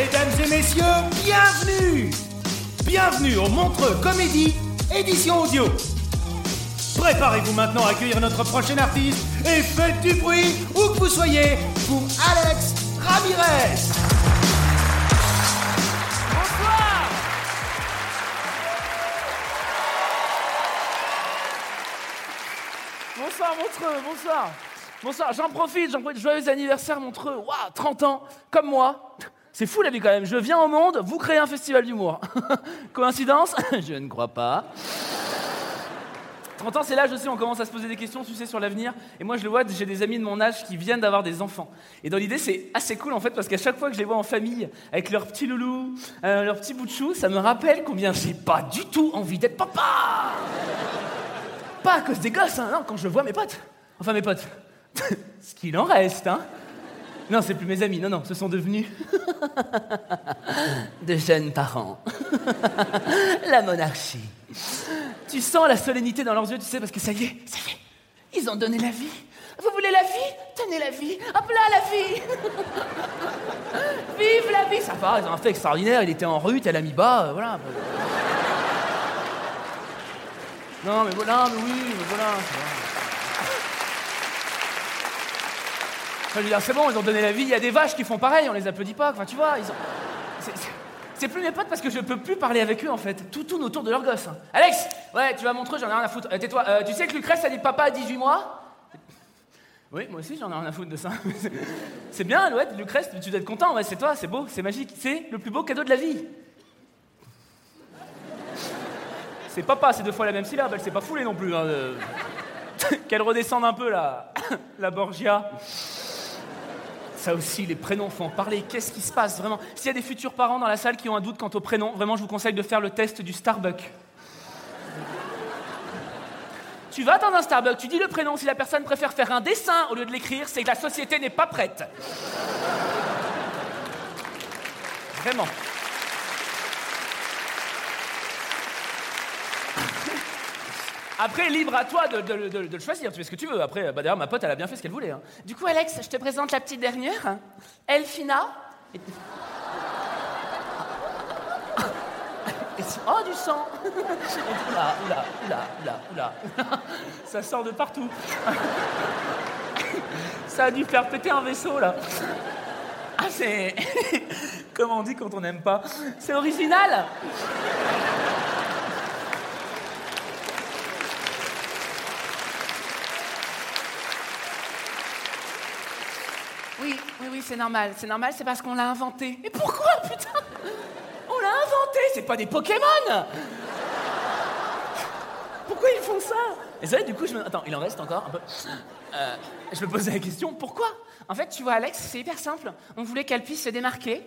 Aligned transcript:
Mesdames 0.00 0.30
et 0.42 0.48
messieurs, 0.48 0.82
bienvenue 1.22 2.10
Bienvenue 2.86 3.36
au 3.36 3.50
Montreux 3.50 4.00
Comédie, 4.02 4.54
édition 4.96 5.42
audio. 5.42 5.66
Préparez-vous 6.96 7.52
maintenant 7.52 7.84
à 7.84 7.90
accueillir 7.90 8.18
notre 8.18 8.42
prochain 8.44 8.78
artiste 8.78 9.26
et 9.44 9.60
faites 9.60 10.00
du 10.00 10.14
bruit 10.14 10.56
où 10.74 10.94
que 10.94 11.00
vous 11.00 11.08
soyez 11.08 11.58
pour 11.86 12.00
Alex 12.30 12.74
Ramirez. 12.98 13.76
Bonsoir 16.32 17.10
Bonsoir 23.18 23.50
Montreux, 23.50 24.00
bonsoir. 24.02 24.50
Bonsoir, 25.02 25.32
j'en 25.34 25.50
profite, 25.50 25.90
j'en 25.90 26.00
profite. 26.00 26.22
Joyeux 26.22 26.48
anniversaire 26.48 26.98
Montreux. 26.98 27.36
Waouh, 27.36 27.70
30 27.74 28.02
ans, 28.04 28.22
comme 28.50 28.68
moi. 28.70 29.18
C'est 29.52 29.66
fou 29.66 29.82
la 29.82 29.90
vie 29.90 30.00
quand 30.00 30.10
même. 30.10 30.24
Je 30.24 30.36
viens 30.36 30.58
au 30.58 30.68
monde, 30.68 31.00
vous 31.04 31.18
créez 31.18 31.38
un 31.38 31.46
festival 31.46 31.84
d'humour. 31.84 32.20
Coïncidence? 32.92 33.54
Je 33.72 33.94
ne 33.94 34.08
crois 34.08 34.28
pas. 34.28 34.66
30 36.60 36.76
ans, 36.76 36.82
c'est 36.82 36.94
l'âge 36.94 37.10
aussi, 37.10 37.26
on 37.26 37.38
commence 37.38 37.58
à 37.58 37.64
se 37.64 37.70
poser 37.70 37.88
des 37.88 37.96
questions, 37.96 38.22
tu 38.22 38.34
sais, 38.34 38.44
sur 38.44 38.60
l'avenir. 38.60 38.92
Et 39.18 39.24
moi, 39.24 39.38
je 39.38 39.44
le 39.44 39.48
vois, 39.48 39.62
j'ai 39.66 39.86
des 39.86 40.02
amis 40.02 40.18
de 40.18 40.24
mon 40.24 40.38
âge 40.42 40.62
qui 40.64 40.76
viennent 40.76 41.00
d'avoir 41.00 41.22
des 41.22 41.40
enfants. 41.40 41.70
Et 42.04 42.10
dans 42.10 42.18
l'idée, 42.18 42.36
c'est 42.36 42.66
assez 42.74 42.96
cool 42.96 43.14
en 43.14 43.20
fait, 43.20 43.30
parce 43.30 43.48
qu'à 43.48 43.56
chaque 43.56 43.78
fois 43.78 43.88
que 43.88 43.94
je 43.94 43.98
les 43.98 44.04
vois 44.04 44.16
en 44.16 44.22
famille, 44.22 44.68
avec 44.92 45.10
leur 45.10 45.26
petit 45.26 45.46
loulou, 45.46 45.94
euh, 46.22 46.44
leur 46.44 46.60
petit 46.60 46.74
bout 46.74 46.84
de 46.84 46.90
chou, 46.90 47.14
ça 47.14 47.30
me 47.30 47.38
rappelle 47.38 47.82
combien 47.82 48.12
j'ai 48.12 48.34
pas 48.34 48.60
du 48.60 48.84
tout 48.84 49.10
envie 49.14 49.38
d'être 49.38 49.56
papa 49.56 50.34
Pas 51.82 51.94
à 51.94 52.00
cause 52.02 52.20
des 52.20 52.30
gosses, 52.30 52.58
hein, 52.58 52.68
non, 52.70 52.84
quand 52.86 52.98
je 52.98 53.08
vois 53.08 53.22
mes 53.22 53.32
potes. 53.32 53.58
Enfin, 53.98 54.12
mes 54.12 54.22
potes. 54.22 54.46
Ce 55.40 55.54
qu'il 55.54 55.78
en 55.78 55.84
reste, 55.84 56.26
hein. 56.26 56.40
Non, 57.30 57.40
c'est 57.42 57.54
plus 57.54 57.66
mes 57.66 57.80
amis, 57.82 58.00
non, 58.00 58.08
non, 58.08 58.22
ce 58.24 58.34
sont 58.34 58.48
devenus 58.48 58.86
de 61.02 61.16
jeunes 61.16 61.52
parents. 61.52 62.02
la 63.48 63.62
monarchie. 63.62 64.18
Tu 65.28 65.40
sens 65.40 65.68
la 65.68 65.76
solennité 65.76 66.24
dans 66.24 66.34
leurs 66.34 66.50
yeux, 66.50 66.58
tu 66.58 66.64
sais, 66.64 66.80
parce 66.80 66.90
que 66.90 66.98
ça 66.98 67.12
y 67.12 67.24
est, 67.24 67.36
ça 67.46 67.58
y 67.68 67.70
est, 67.70 68.40
ils 68.40 68.50
ont 68.50 68.56
donné 68.56 68.78
la 68.78 68.90
vie. 68.90 69.12
Vous 69.62 69.70
voulez 69.72 69.90
la 69.92 70.02
vie? 70.02 70.34
Tenez 70.56 70.78
la 70.78 70.90
vie. 70.90 71.18
Hop 71.34 71.48
là, 71.50 71.60
la 71.70 71.80
vie 71.90 72.20
Vive 74.18 74.50
la 74.50 74.64
vie 74.64 74.82
Ça 74.82 74.94
va, 74.94 75.20
ils 75.20 75.26
ont 75.26 75.32
un 75.32 75.36
fait 75.36 75.50
extraordinaire, 75.50 76.02
il 76.02 76.10
était 76.10 76.24
en 76.24 76.38
rue, 76.40 76.60
tel 76.60 76.74
ami 76.74 76.92
bas, 76.92 77.26
euh, 77.26 77.32
voilà. 77.32 77.60
Non, 80.84 81.04
mais 81.04 81.10
voilà, 81.14 81.46
mais 81.54 81.62
oui, 81.62 81.78
mais 81.96 82.04
voilà. 82.08 82.24
ça 82.24 82.56
va. 82.58 82.90
Je 86.34 86.60
c'est 86.60 86.72
bon, 86.72 86.90
ils 86.90 86.96
ont 86.98 87.02
donné 87.02 87.20
la 87.20 87.32
vie. 87.32 87.42
Il 87.42 87.48
y 87.48 87.54
a 87.54 87.60
des 87.60 87.70
vaches 87.70 87.94
qui 87.96 88.04
font 88.04 88.18
pareil, 88.18 88.48
on 88.48 88.52
les 88.52 88.66
applaudit 88.68 88.94
pas. 88.94 89.10
Enfin, 89.10 89.24
tu 89.24 89.34
vois, 89.36 89.54
ils 89.58 89.64
ont. 89.64 89.74
c'est- 91.16 91.28
plus 91.28 91.42
mes 91.42 91.50
potes 91.52 91.66
parce 91.68 91.80
que 91.82 91.90
je 91.90 92.00
peux 92.00 92.16
plus 92.16 92.36
parler 92.36 92.60
avec 92.60 92.82
eux 92.84 92.88
en 92.90 92.96
fait. 92.96 93.30
Tout 93.30 93.44
tourne 93.44 93.62
autour 93.64 93.82
de 93.82 93.90
leur 93.90 94.02
gosse. 94.02 94.26
hein. 94.28 94.36
Alex 94.54 94.86
Ouais, 95.14 95.34
tu 95.36 95.44
vas 95.44 95.52
montrer, 95.52 95.78
j'en 95.78 95.88
ai 95.88 95.92
rien 95.92 96.00
à 96.00 96.08
foutre. 96.08 96.28
Euh, 96.32 96.38
Tais-toi. 96.38 96.64
Euh, 96.66 96.82
tu 96.82 96.92
sais 96.94 97.06
que 97.06 97.12
Lucrèce 97.14 97.44
a 97.44 97.50
dit 97.50 97.58
papa 97.58 97.84
à 97.84 97.90
18 97.90 98.16
mois? 98.16 98.56
Oui, 99.92 100.06
moi 100.08 100.20
aussi 100.20 100.36
j'en 100.38 100.50
ai 100.50 100.54
rien 100.54 100.64
à 100.66 100.72
foutre 100.72 100.88
de 100.88 100.96
ça. 100.96 101.10
C'est- 102.12 102.24
bien, 102.24 102.40
Alouette, 102.44 102.70
Lucrèce, 102.78 103.10
tu 103.22 103.28
dois 103.30 103.38
être 103.40 103.44
content. 103.44 103.74
Ouais, 103.74 103.82
c'est 103.82 103.96
toi, 103.96 104.14
c'est 104.16 104.28
beau, 104.28 104.46
c'est 104.48 104.62
magique. 104.62 104.94
C'est 104.98 105.26
le 105.30 105.38
plus 105.38 105.50
beau 105.50 105.62
cadeau 105.64 105.82
de 105.84 105.90
la 105.90 105.96
vie. 105.96 106.24
C'est 109.48 109.62
papa, 109.62 109.92
c'est 109.92 110.04
deux 110.04 110.12
fois 110.12 110.26
la 110.26 110.32
même 110.32 110.44
syllabe, 110.44 110.70
elle 110.72 110.80
s'est 110.80 110.90
pas 110.92 111.00
foulée 111.00 111.24
non 111.24 111.34
plus. 111.34 111.54
hein, 111.54 111.64
euh. 111.64 111.94
Qu'elle 113.08 113.22
redescende 113.22 113.64
un 113.64 113.72
peu 113.74 113.90
la, 113.90 114.32
la 114.78 114.90
Borgia. 114.90 115.50
Ça 117.20 117.34
aussi, 117.34 117.66
les 117.66 117.74
prénoms 117.74 118.08
font 118.08 118.24
en 118.24 118.30
parler. 118.30 118.64
Qu'est-ce 118.66 118.90
qui 118.90 119.02
se 119.02 119.12
passe 119.12 119.38
vraiment? 119.38 119.60
S'il 119.74 119.88
y 119.88 119.90
a 119.90 119.92
des 119.92 120.00
futurs 120.00 120.32
parents 120.32 120.58
dans 120.58 120.66
la 120.66 120.78
salle 120.78 120.96
qui 120.96 121.06
ont 121.10 121.14
un 121.14 121.20
doute 121.20 121.36
quant 121.36 121.50
au 121.52 121.60
prénom, 121.60 121.92
vraiment, 121.92 122.16
je 122.16 122.22
vous 122.22 122.26
conseille 122.26 122.54
de 122.54 122.62
faire 122.62 122.80
le 122.80 122.88
test 122.88 123.20
du 123.20 123.34
Starbucks. 123.34 123.92
Tu 126.90 127.04
vas 127.04 127.18
dans 127.18 127.30
un 127.34 127.42
Starbucks, 127.42 127.76
tu 127.76 127.88
dis 127.88 127.98
le 127.98 128.08
prénom. 128.08 128.38
Si 128.38 128.46
la 128.46 128.54
personne 128.54 128.84
préfère 128.84 129.12
faire 129.12 129.30
un 129.32 129.42
dessin 129.42 129.86
au 129.90 129.96
lieu 129.96 130.06
de 130.06 130.10
l'écrire, 130.10 130.48
c'est 130.48 130.62
que 130.62 130.68
la 130.68 130.74
société 130.74 131.18
n'est 131.18 131.28
pas 131.28 131.46
prête. 131.46 131.84
Vraiment. 135.22 135.46
Après, 141.22 141.48
libre 141.50 141.74
à 141.74 141.84
toi 141.84 142.08
de, 142.08 142.20
de- 142.20 142.48
de- 142.48 142.66
de 142.66 142.76
le 142.76 142.82
choisir, 142.82 143.10
tu 143.12 143.18
fais 143.18 143.24
ce 143.24 143.30
que 143.30 143.36
tu 143.36 143.46
veux. 143.46 143.60
Après, 143.60 143.92
bah, 143.92 144.02
d'ailleurs, 144.02 144.16
ma 144.16 144.26
pote, 144.26 144.42
elle 144.44 144.50
a 144.50 144.54
bien 144.54 144.66
fait 144.66 144.76
ce 144.76 144.82
qu'elle 144.82 144.90
voulait. 144.90 145.10
hein. 145.10 145.20
Du 145.44 145.54
coup, 145.54 145.66
Alex, 145.66 145.98
je 146.02 146.08
te 146.08 146.16
présente 146.16 146.50
la 146.52 146.60
petite 146.60 146.80
dernière. 146.80 147.36
Elfina. 147.86 148.48
Et- 148.94 149.00
Et 152.78 152.82
si- 152.82 152.98
Oh, 153.06 153.22
du 153.26 153.34
sang 153.34 153.66
Oula, 153.84 154.94
oula, 155.04 155.24
oula, 155.44 155.60
oula, 155.82 156.00
oula. 156.12 156.32
Ça 157.26 157.42
sort 157.42 157.62
de 157.64 157.70
partout. 157.72 158.08
Ça 160.48 160.64
a 160.66 160.70
dû 160.70 160.84
faire 160.84 161.06
péter 161.08 161.30
un 161.30 161.42
vaisseau, 161.42 161.78
là. 161.78 161.94
Ah, 163.18 163.24
c'est... 163.28 163.74
Comment 164.74 164.98
on 164.98 165.02
dit 165.02 165.14
quand 165.14 165.32
on 165.34 165.40
n'aime 165.42 165.60
pas? 165.60 165.82
C'est 166.18 166.32
original 166.32 167.04
Oui, 176.90 176.96
oui, 177.20 177.26
oui, 177.32 177.42
c'est 177.44 177.56
normal. 177.56 177.92
C'est 177.96 178.06
normal, 178.08 178.32
c'est 178.36 178.44
parce 178.44 178.60
qu'on 178.60 178.74
l'a 178.74 178.90
inventé. 178.90 179.38
Mais 179.42 179.50
pourquoi, 179.50 179.92
putain? 180.02 180.40
On 181.28 181.38
l'a 181.38 181.48
inventé, 181.48 181.98
c'est 182.14 182.22
pas 182.22 182.36
des 182.36 182.46
Pokémon 182.46 183.24
Pourquoi 185.68 185.88
ils 185.96 186.02
font 186.02 186.18
ça? 186.18 186.34
Et 186.82 186.86
ça, 186.86 187.00
du 187.02 187.14
coup, 187.14 187.26
je 187.26 187.34
me... 187.34 187.46
Attends, 187.46 187.62
il 187.66 187.76
en 187.76 187.78
reste 187.78 188.00
encore 188.00 188.24
un 188.26 188.30
peu. 188.30 188.38
Euh, 189.14 189.36
je 189.72 189.80
me 189.84 189.90
posais 189.90 190.10
la 190.10 190.18
question, 190.18 190.52
pourquoi? 190.52 190.88
En 191.28 191.34
fait, 191.34 191.48
tu 191.48 191.62
vois, 191.62 191.74
Alex, 191.74 191.96
c'est 191.96 192.18
hyper 192.18 192.38
simple. 192.38 192.72
On 192.96 193.04
voulait 193.04 193.22
qu'elle 193.24 193.44
puisse 193.44 193.62
se 193.62 193.68
démarquer. 193.68 194.22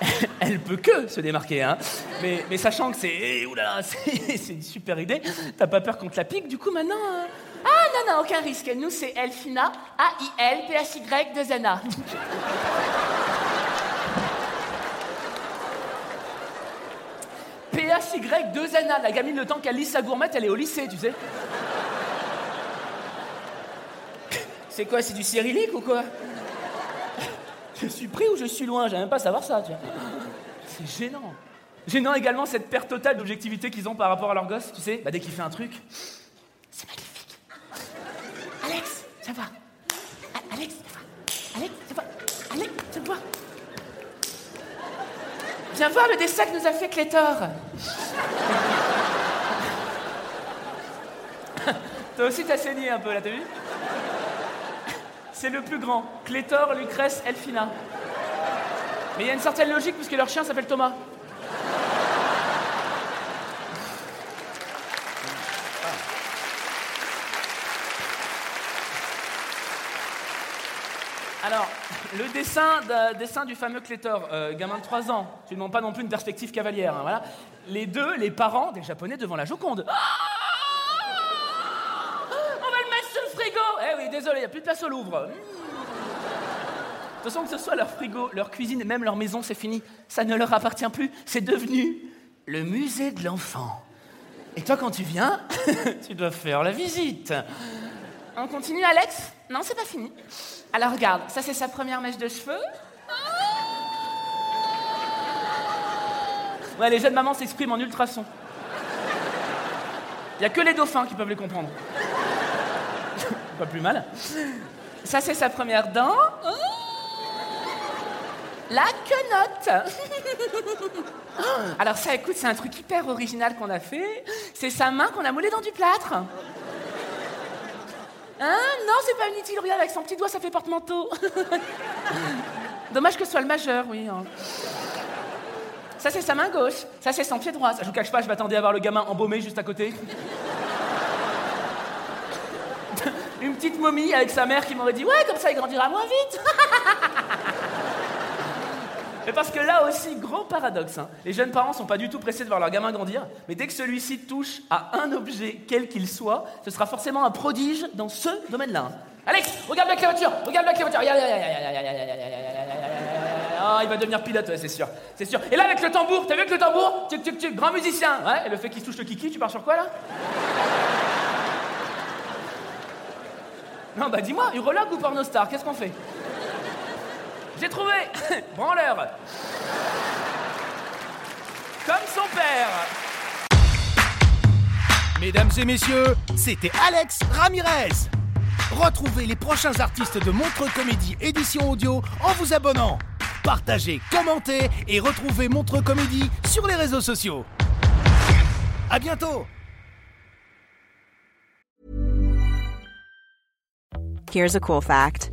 Elle 0.40 0.60
peut 0.60 0.76
que 0.76 1.08
se 1.08 1.20
démarquer, 1.20 1.64
hein. 1.64 1.76
Mais, 2.22 2.44
mais 2.48 2.56
sachant 2.56 2.92
que 2.92 2.96
c'est... 2.98 3.12
eh, 3.12 3.46
oulala, 3.46 3.82
c'est 3.82 4.36
c'est 4.36 4.52
une 4.52 4.62
super 4.62 5.00
idée. 5.00 5.20
T'as 5.56 5.66
pas 5.66 5.80
peur 5.80 5.98
qu'on 5.98 6.08
te 6.08 6.16
la 6.16 6.24
pique, 6.24 6.46
du 6.46 6.56
coup, 6.56 6.70
maintenant... 6.70 6.94
Ah, 6.94 7.26
non, 7.94 8.12
non, 8.12 8.20
aucun 8.22 8.40
risque. 8.40 8.70
Nous, 8.76 8.90
c'est 8.90 9.14
Elfina, 9.16 9.72
A-I-L, 9.98 10.66
P-H-Y, 10.68 11.32
2 11.34 11.52
N-A. 11.52 11.80
P-H-Y, 17.72 18.52
2 18.52 18.74
N-A. 18.76 18.98
La 19.00 19.12
gamine, 19.12 19.36
le 19.36 19.46
temps 19.46 19.58
qu'elle 19.60 19.76
lise 19.76 19.92
sa 19.92 20.02
gourmette, 20.02 20.34
elle 20.34 20.44
est 20.44 20.48
au 20.48 20.56
lycée, 20.56 20.88
tu 20.88 20.96
sais. 20.96 21.12
C'est 24.68 24.84
quoi, 24.84 25.02
c'est 25.02 25.14
du 25.14 25.24
cyrillique 25.24 25.74
ou 25.74 25.80
quoi? 25.80 26.04
Je 27.82 27.88
suis 27.88 28.06
pris 28.06 28.28
ou 28.28 28.36
je 28.36 28.44
suis 28.44 28.64
loin? 28.64 28.86
J'aime 28.86 29.08
pas 29.08 29.18
savoir 29.18 29.42
ça, 29.42 29.60
tu 29.60 29.72
vois. 29.72 29.80
C'est 30.66 30.86
gênant. 30.86 31.34
Gênant 31.88 32.14
également 32.14 32.46
cette 32.46 32.68
perte 32.68 32.88
totale 32.88 33.16
d'objectivité 33.16 33.70
qu'ils 33.70 33.88
ont 33.88 33.96
par 33.96 34.08
rapport 34.08 34.30
à 34.30 34.34
leur 34.34 34.46
gosse, 34.46 34.72
tu 34.72 34.80
sais, 34.80 35.00
bah, 35.04 35.10
dès 35.10 35.18
qu'il 35.20 35.32
fait 35.32 35.42
un 35.42 35.50
truc. 35.50 35.72
C'est 36.70 36.86
magnifique. 36.86 37.07
Ça 39.28 39.34
va. 39.34 39.42
Alex, 40.54 40.72
ça 40.72 40.80
va. 40.94 41.00
Alex, 41.58 41.74
ça 41.86 41.94
va. 41.94 42.02
Alex, 42.54 42.70
ça 42.90 43.00
va. 43.00 43.14
Viens 45.74 45.90
voir 45.90 46.08
le 46.08 46.16
dessin 46.16 46.46
que 46.46 46.58
nous 46.58 46.66
a 46.66 46.72
fait 46.72 46.88
Clétor. 46.88 47.36
Toi 52.16 52.26
aussi, 52.26 52.44
t'as 52.44 52.56
saigné 52.56 52.88
un 52.88 52.98
peu 52.98 53.12
là, 53.12 53.20
t'as 53.20 53.28
vu? 53.28 53.42
C'est 55.34 55.50
le 55.50 55.60
plus 55.60 55.78
grand. 55.78 56.10
Clétor, 56.24 56.72
Lucrèce, 56.72 57.22
Elfina. 57.26 57.68
Mais 59.18 59.24
il 59.24 59.26
y 59.26 59.30
a 59.30 59.34
une 59.34 59.40
certaine 59.40 59.68
logique 59.68 59.96
puisque 59.96 60.12
leur 60.12 60.30
chien 60.30 60.42
s'appelle 60.42 60.66
Thomas. 60.66 60.94
Alors, 71.44 71.68
le 72.18 72.28
dessin, 72.32 72.80
de- 72.82 73.16
dessin 73.18 73.44
du 73.44 73.54
fameux 73.54 73.80
Clétor, 73.80 74.28
euh, 74.32 74.54
gamin 74.56 74.78
de 74.78 74.82
3 74.82 75.10
ans, 75.10 75.30
tu 75.46 75.54
ne 75.54 75.58
demandes 75.58 75.72
pas 75.72 75.80
non 75.80 75.92
plus 75.92 76.02
une 76.02 76.08
perspective 76.08 76.50
cavalière. 76.50 76.94
hein, 76.96 77.02
voilà. 77.02 77.22
Les 77.68 77.86
deux, 77.86 78.16
les 78.16 78.30
parents 78.30 78.72
des 78.72 78.82
Japonais 78.82 79.16
devant 79.16 79.36
la 79.36 79.44
Joconde. 79.44 79.84
Ah 79.88 79.94
On 82.30 82.70
va 82.70 82.78
le 82.84 82.90
mettre 82.90 83.08
sur 83.12 83.22
le 83.22 83.28
frigo 83.28 83.60
Eh 83.82 83.96
oui, 84.02 84.08
désolé, 84.10 84.36
il 84.38 84.40
n'y 84.40 84.46
a 84.46 84.48
plus 84.48 84.60
de 84.60 84.64
place 84.64 84.82
au 84.82 84.88
Louvre. 84.88 85.26
De 85.28 85.32
toute 87.22 87.32
façon, 87.32 87.42
que 87.44 87.50
ce 87.50 87.58
soit 87.58 87.76
leur 87.76 87.90
frigo, 87.90 88.30
leur 88.32 88.50
cuisine 88.50 88.82
même 88.84 89.04
leur 89.04 89.16
maison, 89.16 89.42
c'est 89.42 89.54
fini. 89.54 89.82
Ça 90.08 90.24
ne 90.24 90.34
leur 90.34 90.52
appartient 90.52 90.88
plus. 90.88 91.10
C'est 91.24 91.40
devenu 91.40 91.98
le 92.46 92.62
musée 92.62 93.10
de 93.12 93.22
l'enfant. 93.24 93.84
Et 94.56 94.62
toi, 94.62 94.76
quand 94.76 94.90
tu 94.90 95.02
viens, 95.04 95.40
tu 96.06 96.14
dois 96.14 96.30
faire 96.32 96.62
la 96.64 96.72
visite. 96.72 97.32
On 98.36 98.48
continue, 98.48 98.82
Alex? 98.82 99.32
Non, 99.50 99.60
c'est 99.62 99.74
pas 99.74 99.84
fini. 99.84 100.12
Alors 100.72 100.92
regarde, 100.92 101.22
ça 101.28 101.40
c'est 101.40 101.54
sa 101.54 101.68
première 101.68 102.00
mèche 102.00 102.18
de 102.18 102.28
cheveux. 102.28 102.60
Ouais, 106.78 106.90
les 106.90 106.98
jeunes 106.98 107.14
mamans 107.14 107.34
s'expriment 107.34 107.72
en 107.72 107.78
ultrasons. 107.78 108.24
Il 110.36 110.40
n'y 110.40 110.46
a 110.46 110.50
que 110.50 110.60
les 110.60 110.74
dauphins 110.74 111.06
qui 111.06 111.14
peuvent 111.14 111.28
les 111.28 111.36
comprendre. 111.36 111.68
pas 113.58 113.66
plus 113.66 113.80
mal. 113.80 114.04
Ça 115.02 115.20
c'est 115.20 115.34
sa 115.34 115.48
première 115.48 115.88
dent. 115.88 116.14
La 118.70 118.84
quenotte. 119.08 119.86
Alors 121.78 121.96
ça, 121.96 122.14
écoute, 122.14 122.34
c'est 122.36 122.46
un 122.46 122.54
truc 122.54 122.78
hyper 122.78 123.08
original 123.08 123.56
qu'on 123.56 123.70
a 123.70 123.80
fait. 123.80 124.24
C'est 124.52 124.70
sa 124.70 124.90
main 124.90 125.08
qu'on 125.08 125.24
a 125.24 125.32
moulée 125.32 125.50
dans 125.50 125.60
du 125.60 125.70
plâtre. 125.70 126.14
Hein? 128.40 128.58
Non, 128.86 128.94
c'est 129.04 129.16
pas 129.18 129.28
inutile, 129.34 129.58
regarde, 129.60 129.80
avec 129.80 129.90
son 129.90 130.02
petit 130.02 130.16
doigt, 130.16 130.28
ça 130.28 130.38
fait 130.40 130.50
porte-manteau. 130.50 131.10
Dommage 132.92 133.16
que 133.16 133.24
ce 133.24 133.30
soit 133.32 133.40
le 133.40 133.46
majeur, 133.46 133.84
oui. 133.88 134.08
hein. 134.08 134.24
Ça, 135.98 136.10
c'est 136.10 136.22
sa 136.22 136.34
main 136.34 136.48
gauche. 136.48 136.86
Ça, 137.00 137.12
c'est 137.12 137.24
son 137.24 137.38
pied 137.40 137.50
droit. 137.52 137.72
Ça, 137.72 137.80
je 137.82 137.86
vous 137.86 137.92
cache 137.92 138.10
pas, 138.12 138.22
je 138.22 138.28
m'attendais 138.28 138.56
à 138.56 138.60
voir 138.60 138.72
le 138.72 138.78
gamin 138.78 139.00
embaumé 139.00 139.40
juste 139.40 139.58
à 139.58 139.62
côté. 139.64 139.92
Une 143.42 143.54
petite 143.54 143.78
momie 143.78 144.14
avec 144.14 144.30
sa 144.30 144.46
mère 144.46 144.64
qui 144.66 144.74
m'aurait 144.74 144.92
dit 144.92 145.04
Ouais, 145.04 145.24
comme 145.26 145.36
ça, 145.36 145.50
il 145.50 145.56
grandira 145.56 145.88
moins 145.88 146.04
vite. 146.04 146.40
Mais 149.28 149.34
parce 149.34 149.50
que 149.50 149.60
là 149.60 149.86
aussi, 149.86 150.14
gros 150.16 150.44
paradoxe, 150.44 150.96
hein. 150.96 151.06
les 151.22 151.34
jeunes 151.34 151.50
parents 151.50 151.74
sont 151.74 151.84
pas 151.84 151.98
du 151.98 152.08
tout 152.08 152.18
pressés 152.18 152.44
de 152.44 152.48
voir 152.48 152.60
leur 152.60 152.70
gamin 152.70 152.90
grandir, 152.92 153.26
mais 153.46 153.54
dès 153.54 153.66
que 153.66 153.74
celui-ci 153.74 154.20
touche 154.20 154.62
à 154.70 154.98
un 155.02 155.12
objet, 155.12 155.60
quel 155.68 155.86
qu'il 155.86 156.08
soit, 156.08 156.46
ce 156.64 156.70
sera 156.70 156.86
forcément 156.86 157.22
un 157.26 157.30
prodige 157.30 157.84
dans 157.92 158.08
ce 158.08 158.30
domaine-là. 158.48 158.84
hein. 158.88 158.92
Alex, 159.26 159.52
regarde 159.68 159.90
la 159.90 159.96
regarde 159.96 160.66
la 160.66 160.72
voiture, 160.72 160.98
regarde. 160.98 161.18
Ah, 163.60 163.80
il 163.82 163.88
va 163.90 163.98
devenir 163.98 164.22
pilote, 164.22 164.50
c'est 164.56 164.66
sûr, 164.66 164.88
c'est 165.14 165.26
sûr. 165.26 165.40
Et 165.52 165.56
là, 165.56 165.64
avec 165.64 165.82
le 165.82 165.90
tambour, 165.90 166.24
t'as 166.26 166.32
vu 166.34 166.40
avec 166.40 166.50
le 166.50 166.58
tambour 166.58 167.08
Tuc, 167.10 167.22
tuc, 167.22 167.36
tuc, 167.36 167.54
grand 167.54 167.70
musicien. 167.70 168.20
Ouais, 168.24 168.46
et 168.46 168.48
le 168.48 168.56
fait 168.56 168.70
qu'il 168.70 168.82
touche 168.82 168.96
le 168.96 169.04
kiki, 169.04 169.30
tu 169.30 169.38
pars 169.38 169.50
sur 169.50 169.62
quoi 169.62 169.76
là 169.76 169.86
Non, 173.94 174.08
bah 174.08 174.22
dis-moi, 174.22 174.52
urologue 174.54 174.90
ou 174.90 174.96
pornostar, 174.96 175.50
qu'est-ce 175.50 175.66
qu'on 175.66 175.74
fait 175.74 175.92
J'ai 177.60 177.68
trouvé 177.68 177.92
Branleur 178.56 178.96
Comme 181.84 182.06
son 182.14 182.36
père 182.36 182.68
Mesdames 185.20 185.50
et 185.56 185.64
messieurs, 185.64 186.14
c'était 186.36 186.70
Alex 186.86 187.18
Ramirez. 187.32 187.88
Retrouvez 188.70 189.26
les 189.26 189.34
prochains 189.34 189.78
artistes 189.80 190.24
de 190.24 190.30
Montre 190.30 190.72
Comédie 190.72 191.16
édition 191.20 191.70
audio 191.70 192.00
en 192.22 192.32
vous 192.34 192.52
abonnant. 192.54 192.98
Partagez, 193.42 194.00
commentez 194.12 194.70
et 194.86 195.00
retrouvez 195.00 195.48
Montre 195.48 195.82
Comédie 195.82 196.30
sur 196.46 196.66
les 196.68 196.76
réseaux 196.76 197.00
sociaux. 197.00 197.44
À 198.90 199.00
bientôt 199.00 199.46
Here's 204.30 204.54
a 204.54 204.60
cool 204.60 204.82
fact 204.82 205.32